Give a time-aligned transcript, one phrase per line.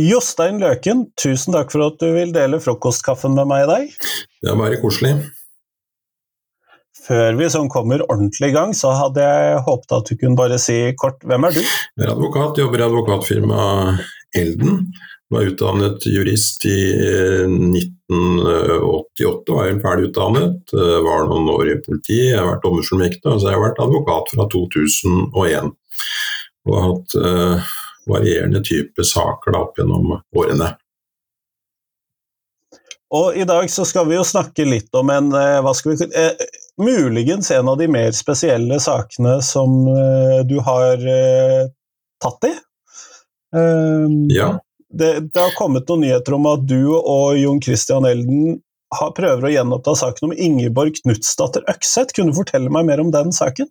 [0.00, 3.90] Jostein Løken, tusen takk for at du vil dele frokostkaffen med meg i dag.
[4.40, 5.12] Det er bare koselig.
[7.00, 10.58] Før vi sånn kommer ordentlig i gang, så hadde jeg håpet at du kunne bare
[10.62, 11.60] si kort hvem er du?
[11.64, 14.04] Jeg er advokat, jobber i advokatfirmaet
[14.40, 14.74] Elden.
[15.30, 16.90] Var utdannet jurist i
[17.46, 20.72] 1988, var jeg ferdig utdannet.
[21.06, 24.26] Var noen år i politiet, jeg har vært dommerfullmektig, og så har jeg vært advokat
[24.34, 25.70] fra 2001.
[26.66, 27.56] Og har hatt uh,
[28.12, 30.72] varierende type saker da, opp gjennom årene.
[33.10, 36.06] Og I dag så skal vi jo snakke litt om en eh, hva skal vi,
[36.14, 41.64] eh, muligens en av de mer spesielle sakene som eh, du har eh,
[42.22, 42.54] tatt i.
[43.50, 44.52] Um, ja
[44.90, 48.58] det, det, har kommet noen nyheter om at du og Jon Christian Elden
[48.96, 52.14] har, prøver å gjenoppta saken om Ingeborg Knutsdatter Økseth.
[52.16, 53.70] Kunne du fortelle meg mer om den saken?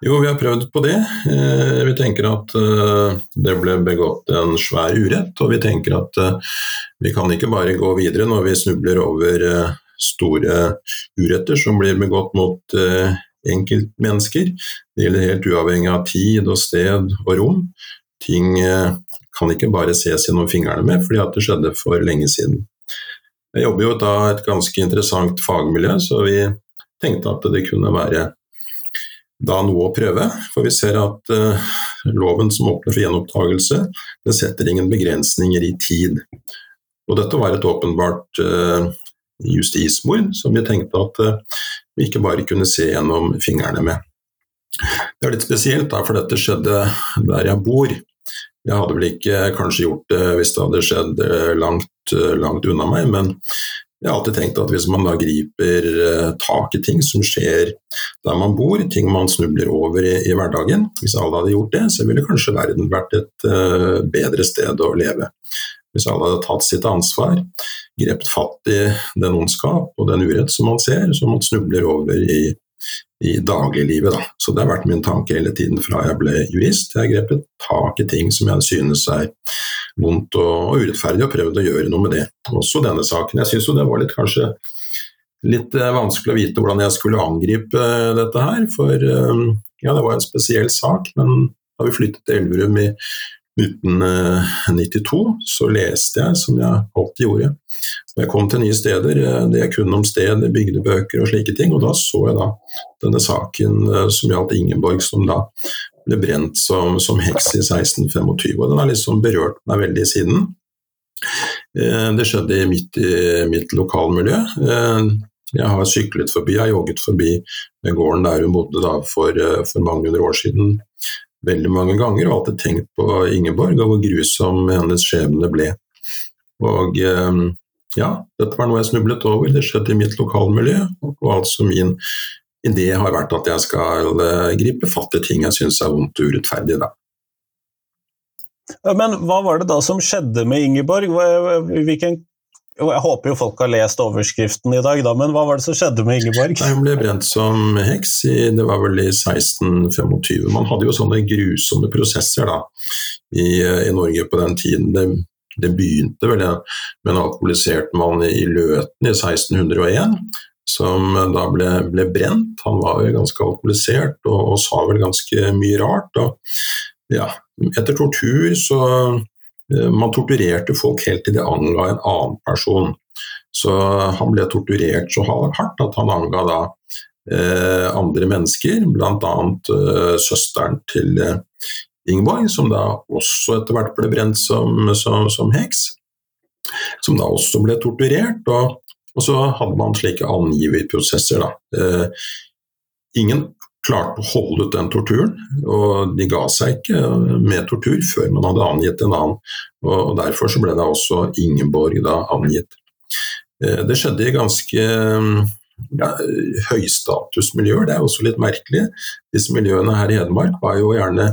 [0.00, 0.96] Jo, vi har prøvd på det.
[1.30, 6.20] Eh, vi tenker at eh, det ble begått en svær urett, og vi tenker at
[6.22, 6.52] eh,
[7.02, 9.44] vi kan ikke bare gå videre når vi snubler over
[9.98, 10.58] store
[11.18, 12.74] uretter som blir begått mot
[13.48, 14.52] enkeltmennesker.
[14.94, 17.60] Det gjelder helt uavhengig av tid og sted og rom.
[18.22, 18.54] Ting
[19.34, 22.62] kan ikke bare ses gjennom fingrene med, fordi at det skjedde for lenge siden.
[23.54, 26.38] Jeg jobber jo da et ganske interessant fagmiljø, så vi
[27.02, 28.28] tenkte at det kunne være
[29.38, 30.26] da noe å prøve.
[30.54, 31.68] For vi ser at uh,
[32.10, 33.82] loven som åpner for gjenopptakelse,
[34.26, 36.18] det setter ingen begrensninger i tid.
[37.08, 38.90] Og dette var et åpenbart uh,
[39.46, 41.62] justismord som vi tenkte at uh,
[41.96, 44.04] vi ikke bare kunne se gjennom fingrene med.
[44.78, 46.84] Det er litt spesielt, da, for dette skjedde
[47.26, 47.90] der jeg bor.
[48.68, 51.22] Jeg hadde vel ikke kanskje gjort det hvis det hadde skjedd
[51.58, 53.30] langt, langt unna meg, men
[53.98, 57.72] jeg har alltid tenkt at hvis man da griper eh, tak i ting som skjer
[58.26, 61.82] der man bor, ting man snubler over i, i hverdagen, hvis alle hadde gjort det,
[61.94, 65.30] så ville kanskje verden vært et uh, bedre sted å leve.
[65.96, 67.40] Hvis alle hadde tatt sitt ansvar,
[67.98, 68.78] grepet fatt i
[69.18, 72.52] den ondskap og den urett som man ser, som man snubler over i,
[73.24, 74.14] i dagliglivet.
[74.14, 74.22] Da.
[74.38, 76.94] Så det har vært min tanke hele tiden fra jeg ble jurist.
[76.94, 79.32] Jeg har grepet tak i ting som jeg synes er
[79.98, 82.26] vondt og, urettferdig, og prøvd å gjøre noe med det.
[82.54, 83.42] Også denne saken.
[83.42, 84.52] Jeg syns jo det var litt kanskje
[85.46, 88.66] litt eh, vanskelig å vite hvordan jeg skulle angripe eh, dette her.
[88.74, 89.42] For eh,
[89.84, 92.88] ja, det var en spesiell sak, men da vi flyttet til Elverum i
[93.58, 95.20] 1992
[95.50, 97.48] så leste jeg, som jeg alltid gjorde,
[98.18, 99.18] jeg kom til nye steder,
[99.50, 101.70] det jeg kunne om sted, bygdebøker og slike ting.
[101.74, 102.48] Og da så jeg da
[103.04, 103.76] denne saken
[104.14, 105.36] som gjaldt Ingeborg, som da
[106.08, 108.56] ble brent som, som heks i 1625.
[108.58, 110.48] Og den har liksom berørt meg veldig siden.
[111.78, 113.12] Eh, det skjedde midt i
[113.50, 114.42] mitt lokalmiljø.
[115.56, 117.38] Jeg har syklet forbi, jeg har jogget forbi
[117.96, 119.32] gården der hun bodde da for,
[119.64, 120.74] for mange hundre år siden
[121.48, 125.70] veldig mange ganger, og alltid tenkt på Ingeborg og hvor grusom hennes skjebne ble.
[126.68, 127.00] Og
[127.96, 130.82] ja, dette var noe jeg snublet over, det skjedde i mitt lokalmiljø.
[131.06, 131.94] Og altså min
[132.66, 136.22] idé har vært at jeg skal eh, gripe fatt i ting jeg syns er vondt
[136.22, 136.92] og urettferdig, da.
[138.84, 141.14] Men hva var det da som skjedde med Ingeborg?
[141.70, 142.24] Hvilken
[142.78, 145.74] jeg håper jo folk har lest overskriften i dag, da, men hva var det som
[145.74, 146.54] skjedde med Ingeborg?
[146.60, 150.44] Nei, hun ble brent som heks, i, det var vel i 1625.
[150.54, 152.60] Man hadde jo sånne grusomme prosesser da,
[153.34, 153.48] i,
[153.88, 154.92] i Norge på den tiden.
[154.94, 155.08] Det
[155.58, 160.14] det begynte vel med en alkoholisert mann i Løten i 1601,
[160.68, 162.60] som da ble, ble brent.
[162.66, 166.20] Han var jo ganske alkoholisert og, og, sa vel ganske mye rart.
[166.20, 166.56] Og,
[167.14, 167.28] ja,
[167.72, 168.80] etter tortur så
[169.16, 172.92] eh, Man torturerte folk helt til de anga en annen person.
[173.52, 173.72] Så
[174.18, 176.58] han ble torturert så hardt at han anga da
[177.32, 179.34] eh, andre mennesker, bl.a.
[179.74, 181.38] Eh, søsteren til eh,
[182.08, 185.84] Ingeborg, som da også etter hvert ble brent som, som, som heks.
[187.04, 188.44] Som da også ble torturert.
[188.52, 188.78] Og,
[189.16, 191.44] og så hadde man slike angiverprosesser.
[191.44, 191.52] Da.
[191.78, 192.26] Eh,
[193.22, 193.46] ingen
[193.86, 197.00] klarte å holde ut den torturen, og de ga seg ikke
[197.44, 199.38] med tortur før man hadde angitt en annen.
[199.86, 202.76] og Derfor så ble da også Ingeborg da angitt.
[203.64, 204.84] Eh, det skjedde i ganske
[205.98, 206.10] ja,
[206.70, 207.88] høystatusmiljøer.
[207.88, 208.86] Det er også litt merkelig.
[209.34, 211.30] Disse miljøene her i Hedmark var jo gjerne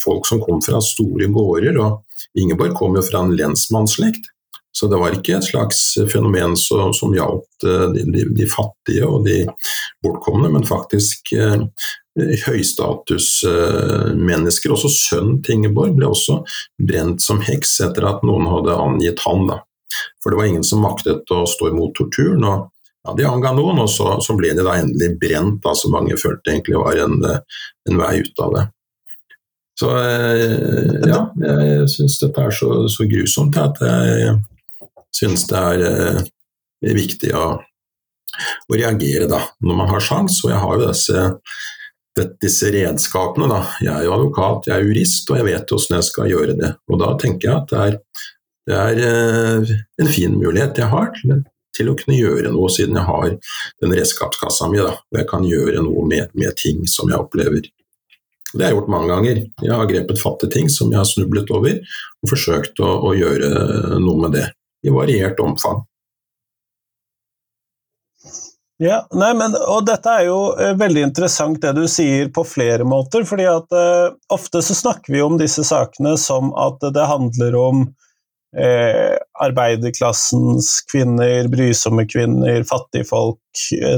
[0.00, 1.80] folk som kom fra store gårder.
[1.80, 4.33] og Ingeborg kom jo fra en lensmannsslekt.
[4.78, 5.78] Så det var ikke et slags
[6.10, 9.46] fenomen som, som gjaldt eh, de, de, de, fattige og de
[10.02, 11.62] bortkomne, men faktisk eh,
[12.48, 14.70] høystatusmennesker.
[14.70, 16.42] Eh, også sønnen til Ingeborg ble også
[16.82, 19.46] brent som heks etter at noen hadde angitt han.
[19.52, 19.56] Da.
[20.22, 22.42] For det var ingen som maktet å stå imot torturen.
[22.42, 22.70] og
[23.04, 26.16] ja, de anga noen, og så, så, ble de da endelig brent, da, som mange
[26.18, 27.14] følte egentlig var en,
[27.90, 28.64] en vei ut av det.
[29.76, 34.38] Så ja, jeg syns dette er så, så, grusomt at jeg
[35.14, 37.46] syns det er viktig å,
[38.68, 40.40] å reagere da, når man har sjans.
[40.44, 41.28] Og jeg har jo disse
[42.14, 43.48] disse redskapene.
[43.50, 43.60] Da.
[43.82, 46.70] Jeg er jo advokat, jeg er jurist, og jeg vet hvordan jeg skal gjøre det.
[46.90, 47.98] Og da tenker jeg at det er,
[48.64, 51.42] det er eh, en fin mulighet jeg har til,
[51.76, 53.30] til, å kunne gjøre noe, siden jeg har
[53.82, 54.82] den redskapskassa mi.
[54.82, 54.94] Da.
[55.18, 57.66] Jeg kan gjøre noe med, med, ting som jeg opplever.
[58.54, 59.40] Det har jeg gjort mange ganger.
[59.66, 61.80] Jeg har grepet fatt i ting som jeg har snublet over,
[62.22, 63.48] og forsøkt å, å gjøre
[63.98, 64.46] noe med det.
[64.84, 65.82] I variert omfang.
[68.82, 72.86] Ja, nei, men, og Dette er jo eh, veldig interessant det du sier på flere
[72.86, 73.22] måter.
[73.28, 77.84] fordi at eh, Ofte så snakker vi om disse sakene som at det handler om
[78.58, 79.14] eh,
[79.46, 83.38] arbeiderklassens kvinner, brysomme kvinner, fattigfolk,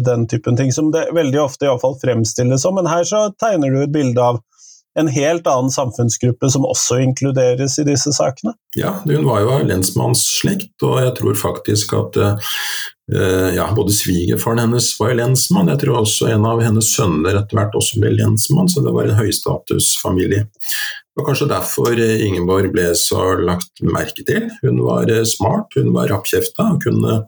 [0.05, 0.73] den typen ting.
[0.73, 2.77] Som det veldig ofte i fall fremstilles som.
[2.77, 4.43] Men her så tegner du et bilde av
[4.99, 8.55] en helt annen samfunnsgruppe som også inkluderes i disse sakene?
[8.79, 14.65] Ja, hun var jo av lensmannsslekt, og jeg tror faktisk at uh, ja, både svigerfaren
[14.65, 18.71] hennes var lensmann, jeg tror også en av hennes sønner etter hvert også ble lensmann,
[18.73, 20.47] så det var en høystatusfamilie.
[20.47, 24.51] Det var kanskje derfor Ingeborg ble så lagt merke til.
[24.61, 27.23] Hun var eh, smart, hun var rappkjefta og kunne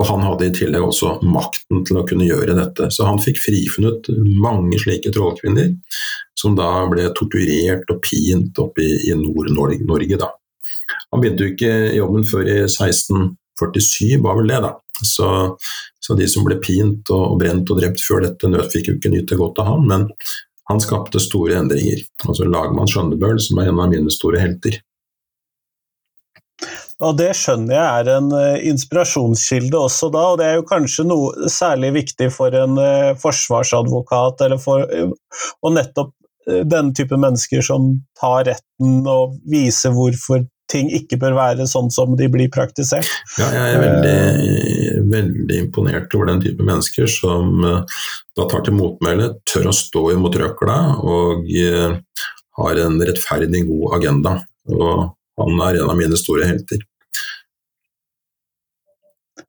[0.00, 2.88] Og han hadde i tillegg også makten til å kunne gjøre dette.
[2.94, 4.08] Så han fikk frifunnet
[4.40, 5.74] mange slike trollkvinner,
[6.38, 10.16] som da ble torturert og pint oppe i, i Nord-Norge.
[10.20, 10.30] da.
[11.12, 14.72] Han begynte jo ikke jobben før i 1647, var vel det, da.
[15.02, 15.28] Så,
[16.00, 19.12] så de som ble pint og, brent og drept før dette, nød fikk jo ikke
[19.12, 20.08] nyte godt av han, men
[20.70, 22.00] han skapte store endringer.
[22.24, 24.80] Altså Lagmann Skjønnebøl, som er en av mine store helter.
[27.02, 31.06] Og det skjønner jeg er en uh, inspirasjonskilde også da, og det er jo kanskje
[31.08, 37.84] noe særlig viktig for en uh, forsvarsadvokat, eller for og nettopp den type mennesker som
[38.18, 40.40] tar retten og viser hvorfor
[40.72, 43.06] ting ikke bør være sånn som de blir praktisert.
[43.38, 49.36] Ja, jeg er veldig, veldig imponert over den type mennesker som da tar til motmæle,
[49.46, 51.46] tør å stå imot røkla og
[52.58, 54.34] har en rettferdig, god agenda.
[54.72, 56.82] Og han er en av mine store helter.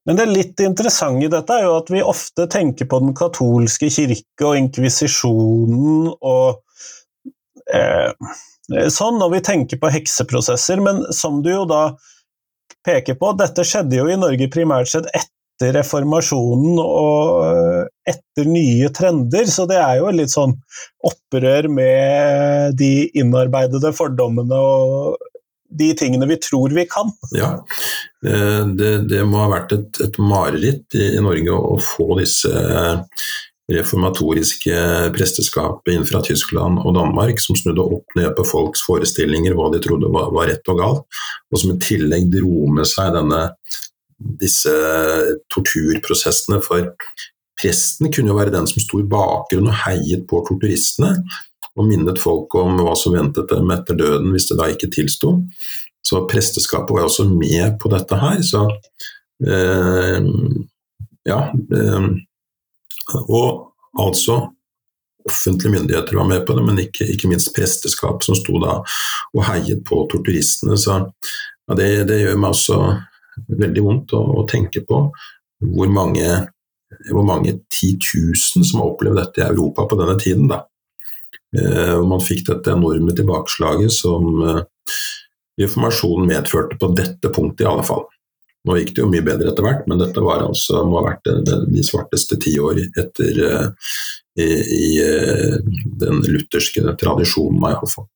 [0.08, 3.90] Men det litt interessante i dette er jo at vi ofte tenker på den katolske
[3.92, 6.62] kirke og inkvisisjonen og
[7.74, 8.12] eh,
[8.92, 11.84] sånn når vi tenker på hekseprosesser, men som du jo da
[12.84, 18.90] peker på, dette skjedde jo i Norge primært sett etter reformasjonen og eh, etter nye
[18.96, 20.58] trender, så det er jo litt sånn
[21.08, 25.30] opprør med de innarbeidede fordommene og
[25.74, 27.10] de tingene vi tror vi kan.
[27.34, 27.56] Ja,
[28.24, 32.52] det, det må ha vært et, et mareritt i, i, Norge å, få disse
[33.74, 34.76] reformatoriske
[35.16, 39.82] presteskapet inn fra Tyskland og Danmark, som snudde opp ned på folks forestillinger, hva de
[39.84, 43.46] trodde var, var rett og galt, og som i tillegg dro med seg denne,
[44.44, 44.74] disse
[45.54, 46.60] torturprosessene.
[46.64, 46.92] For
[47.60, 51.16] presten kunne jo være den som sto i bakgrunnen og heiet på torturistene,
[51.74, 55.40] og minnet folk om hva som ventet dem etter døden hvis det da ikke tilsto.
[56.04, 58.42] Så presteskapet var også med på dette her.
[58.44, 58.66] Så
[59.48, 60.20] eh,
[61.30, 61.40] ja.
[61.78, 62.10] Eh,
[63.28, 64.42] og altså
[65.30, 68.80] offentlige myndigheter var med på det, men ikke, ikke minst presteskap, som sto da
[69.34, 70.78] og heiet på torturistene.
[70.80, 72.80] Så ja, det, det, gjør meg også
[73.48, 75.06] veldig vondt å, å tenke på
[75.64, 76.28] hvor mange,
[77.08, 80.52] hvor mange titusen som har opplevd dette i Europa på denne tiden.
[80.52, 80.66] da.
[81.56, 84.62] Eh, man fikk dette enorme tilbakeslaget som eh,
[85.62, 88.06] informasjonen medførte på dette punktet, i alle fall.
[88.64, 91.28] Nå gikk det jo mye bedre etter hvert, men dette var altså, må ha vært
[91.44, 93.90] de svarteste tiår etter eh,
[94.40, 94.86] i, i,
[96.00, 98.08] den lutherske tradisjonen, i alle fall.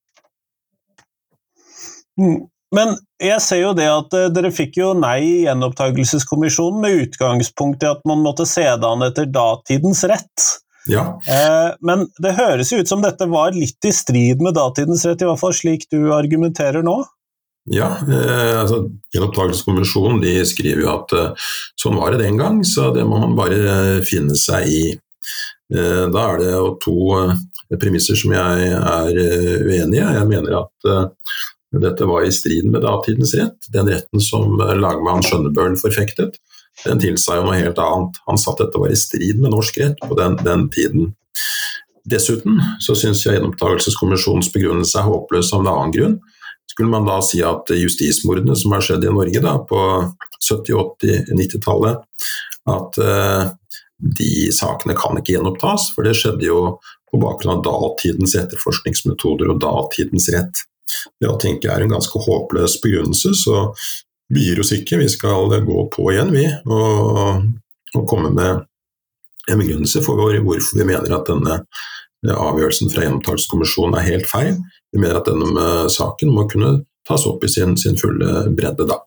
[2.75, 7.91] Men jeg ser jo det at dere fikk jo nei i gjenopptakelseskommisjonen med utgangspunkt i
[7.91, 10.47] at man måtte se det an etter datidens rett.
[10.87, 11.03] Ja.
[11.27, 15.21] Eh, men det høres jo ut som dette var litt i strid med datidens rett,
[15.21, 17.01] i hvert fall slik du argumenterer nå?
[17.67, 21.49] Ja, eh, altså Gjenopptakelseskonvensjonen skriver jo at eh,
[21.79, 24.81] sånn var det den gang, så det må man bare finne seg i.
[25.75, 27.33] Eh, da er det jo to eh,
[27.75, 30.05] premisser som jeg er eh, uenig i.
[30.05, 30.91] Jeg mener at
[31.77, 36.39] dette var i strid med datidens rett, den retten som lagmann Skjønnebøl forfektet
[36.85, 38.19] den tilsa jo noe helt annet.
[38.27, 41.11] Han sa at dette var i strid med norsk rett på den, den tiden.
[42.07, 46.17] Dessuten så syns jeg gjenopptakelseskommisjonens begrunnelse er håpløs av en annen grunn.
[46.77, 49.79] Skulle man da si at justismordene som har skjedd i Norge da, på
[50.45, 52.03] 70-, 80-, 90-tallet,
[52.69, 53.47] at uh,
[53.97, 56.59] de sakene kan ikke gjenopptas, for det skjedde jo
[57.09, 60.61] på bakgrunn av datidens etterforskningsmetoder og datidens rett.
[61.17, 63.65] Det å tenke er en ganske håpløs begrunnelse, så
[64.29, 66.45] vi gir oss ikke, vi skal gå på igjen, vi.
[66.69, 67.41] Og,
[67.97, 68.67] og komme med
[69.47, 71.61] en begrunnelse for hvorfor vi mener at denne
[72.27, 74.57] avgjørelsen fra Gjenopptakelseskommisjonen er helt feil.
[74.97, 78.97] Vi mener at denne saken må kunne tas opp i sin, sin fulle bredde da.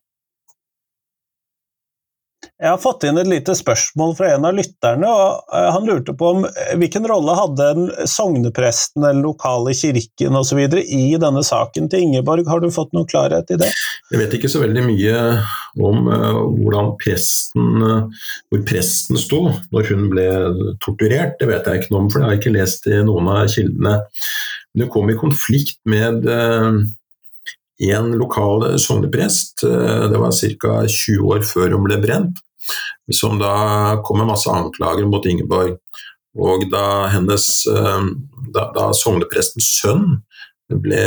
[2.61, 5.09] Jeg har fått inn et lite spørsmål fra en av lytterne.
[5.09, 10.61] og eh, Han lurte på om eh, hvilken rolle hadde sognepresten eller lokale kirken osv.
[10.79, 12.47] i denne saken til Ingeborg.
[12.47, 13.73] Har du fått noe klarhet i det?
[14.13, 15.17] Jeg vet ikke så veldig mye
[15.81, 17.83] om hvordan presten,
[18.51, 20.29] hvor presten sto når hun ble
[20.85, 21.39] torturert.
[21.41, 23.45] Det vet jeg ikke noe om, for det har jeg ikke lest i noen av
[23.55, 23.97] kildene.
[24.75, 26.79] Men hun kom i konflikt med uh,
[27.91, 29.65] en lokal sogneprest.
[29.65, 30.73] Det var ca.
[30.85, 32.43] 20 år før hun ble brent
[33.13, 35.79] som da kom med masse anklager mot Ingeborg.
[36.39, 38.03] Og da hennes eh,
[38.55, 40.21] da, da sogneprestens sønn
[40.71, 41.03] ble,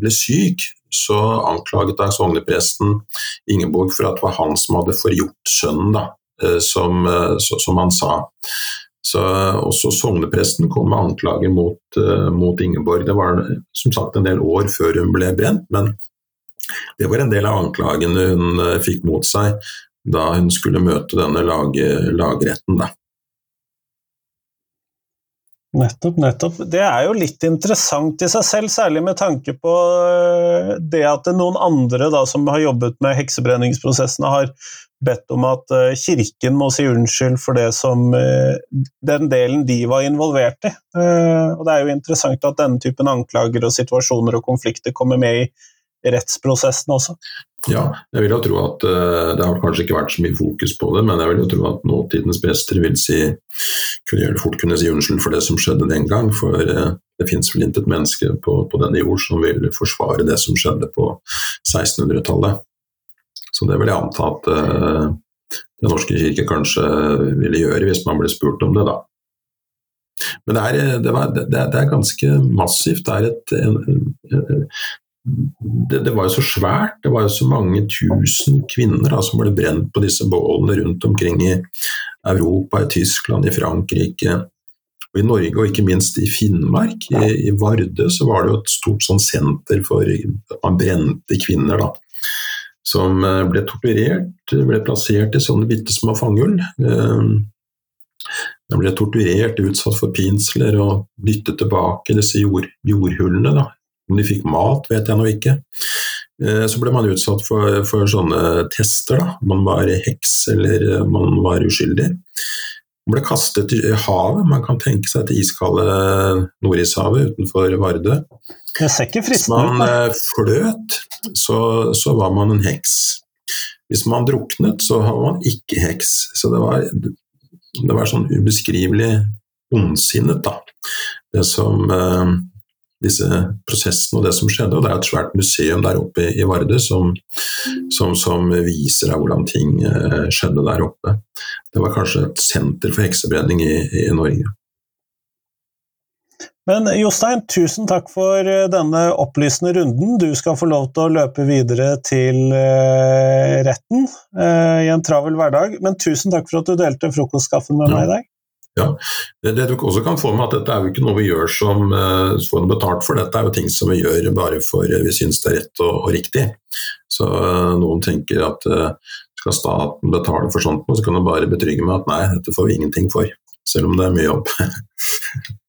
[0.00, 1.18] ble, syk, så
[1.50, 3.02] anklaget da sognepresten
[3.52, 6.06] Ingeborg for at det var han som hadde forgjort sønnen, da,
[6.42, 8.22] eh, som, eh, som han sa.
[9.08, 9.22] Så
[9.64, 11.98] Også sognepresten kom med anklager mot,
[12.34, 13.06] mot, Ingeborg.
[13.06, 13.40] Det var
[13.72, 15.94] som sagt en del år før hun ble brent, men
[17.00, 19.56] det var en del av anklagene hun fikk mot seg
[20.08, 21.76] da hun skulle møte denne lag,
[22.16, 22.76] lagretten.
[22.80, 22.90] Da.
[25.76, 26.60] Nettopp, nettopp.
[26.72, 29.74] Det er jo litt interessant i seg selv, særlig med tanke på
[30.80, 34.52] det at noen andre da, som har jobbet med heksebrenningsprosessene, har
[35.04, 38.56] bedt om at øh, kirken må si unnskyld for det som øh,
[39.06, 40.72] den delen de var involvert i.
[40.98, 45.44] Og det er jo interessant at denne typen anklager og situasjoner og konflikter kommer med
[45.44, 47.14] i rettsprosessen også.
[47.68, 47.84] Ja,
[48.14, 48.84] jeg vil jo tro at
[49.38, 51.64] det har kanskje ikke vært så mye fokus på det, men jeg vil jo tro
[51.70, 53.18] at nåtidens prester vil si,
[54.10, 56.30] kunne fort kunne si unnskyld for det som skjedde den gang.
[56.34, 56.54] For
[57.18, 60.90] det finnes vel intet menneske på, på, denne jord som vil forsvare det som skjedde
[60.94, 61.10] på
[61.66, 62.62] 1600-tallet.
[63.58, 65.08] Så det vil jeg anta at uh,
[65.78, 66.84] Den norske kirke kanskje
[67.38, 68.96] ville gjøre hvis man ble spurt om det, da.
[70.46, 73.06] Men det er, det, var, det, det er ganske massivt.
[73.06, 73.76] Det er et, en,
[75.90, 76.98] det, det, var jo så svært.
[77.04, 81.06] Det var jo så mange tusen kvinner da, som ble brent på disse bålene rundt
[81.06, 81.54] omkring i
[82.26, 84.40] Europa, i Tyskland, i Frankrike.
[85.14, 88.60] Og I Norge, og ikke minst i Finnmark, i, i Vardø, så var det jo
[88.60, 91.80] et stort sånn senter for at man brente kvinner.
[91.80, 91.94] da
[92.88, 96.58] som eh, ble torturert, ble plassert i sånne bitte små fangehull.
[96.58, 97.24] Eh,
[98.68, 103.54] de ble torturert, utsatt for pinsler og dyttet tilbake i disse jord, jordhullene.
[103.56, 103.68] Da.
[104.08, 105.58] Om de fikk mat, vet jeg nå ikke.
[106.44, 109.36] Eh, så ble man utsatt for, for sånne tester, da.
[109.48, 112.12] man var heks eller man var uskyldig.
[113.08, 115.84] Man ble kastet i havet, man kan tenke seg til iskalde
[116.64, 118.18] Nordishavet utenfor Vardø.
[118.78, 119.70] Det ser ikke fristende ut.
[119.70, 120.98] Hvis man fløt,
[121.34, 121.58] så,
[121.98, 122.94] så, var man en heks.
[123.90, 126.12] Hvis man druknet, så var man ikke heks.
[126.38, 129.12] Så det var, det var sånn ubeskrivelig
[129.74, 130.58] ondsinnet, da.
[131.34, 132.36] Det som eh,
[133.04, 133.26] disse
[133.68, 134.78] prosessene og det som skjedde.
[134.78, 137.12] Og det er et svært museum der oppe i Vardø som,
[137.94, 141.18] som, som viser deg hvordan ting eh, skjedde der oppe.
[141.72, 143.74] Det var kanskje et senter for heksebrenning i,
[144.06, 144.54] i Norge.
[146.68, 150.18] Men Jostein, tusen takk for eh, denne opplysende runden.
[150.20, 154.04] Du skal få lov til å løpe videre til eh, retten
[154.36, 155.78] eh, i en travel hverdag.
[155.84, 158.26] Men tusen takk for at du delte frokostskaffen med meg i dag.
[158.78, 158.88] Ja,
[159.42, 161.48] det, det, du også kan få med at Dette er jo ikke noe vi gjør
[161.50, 164.86] som uh, får noe betalt for, dette er jo ting som vi gjør bare for
[164.86, 166.44] uh, vi syns det er rett og, og riktig.
[167.10, 168.92] Så uh, noen tenker at uh,
[169.40, 172.68] skal staten betale for sånt, så kan du bare betrygge med at nei, dette får
[172.68, 173.26] vi ingenting for.
[173.66, 174.52] Selv om det er mye jobb.